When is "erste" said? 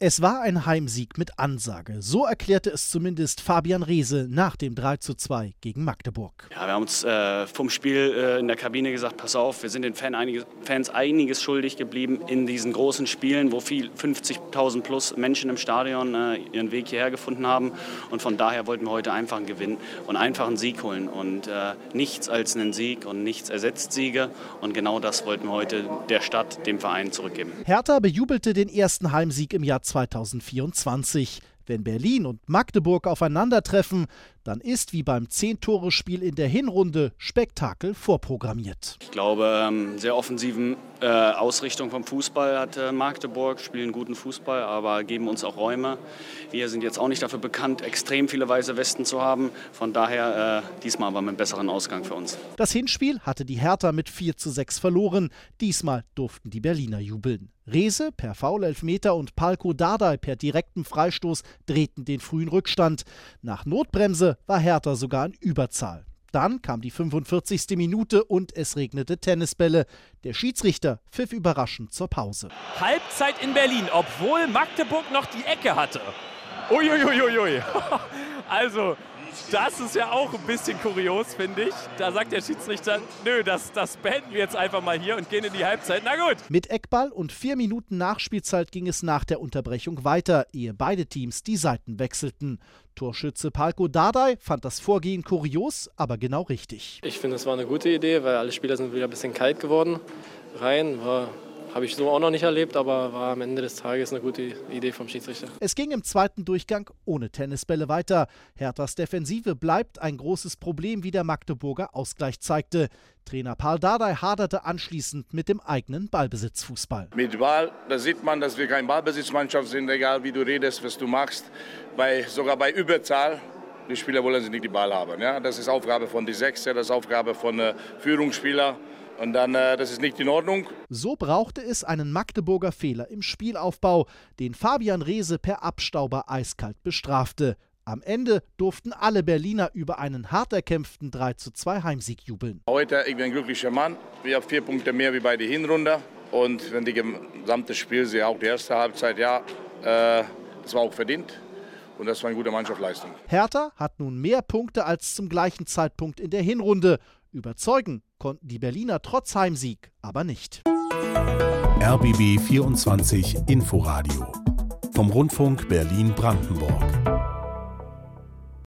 148.46-148.76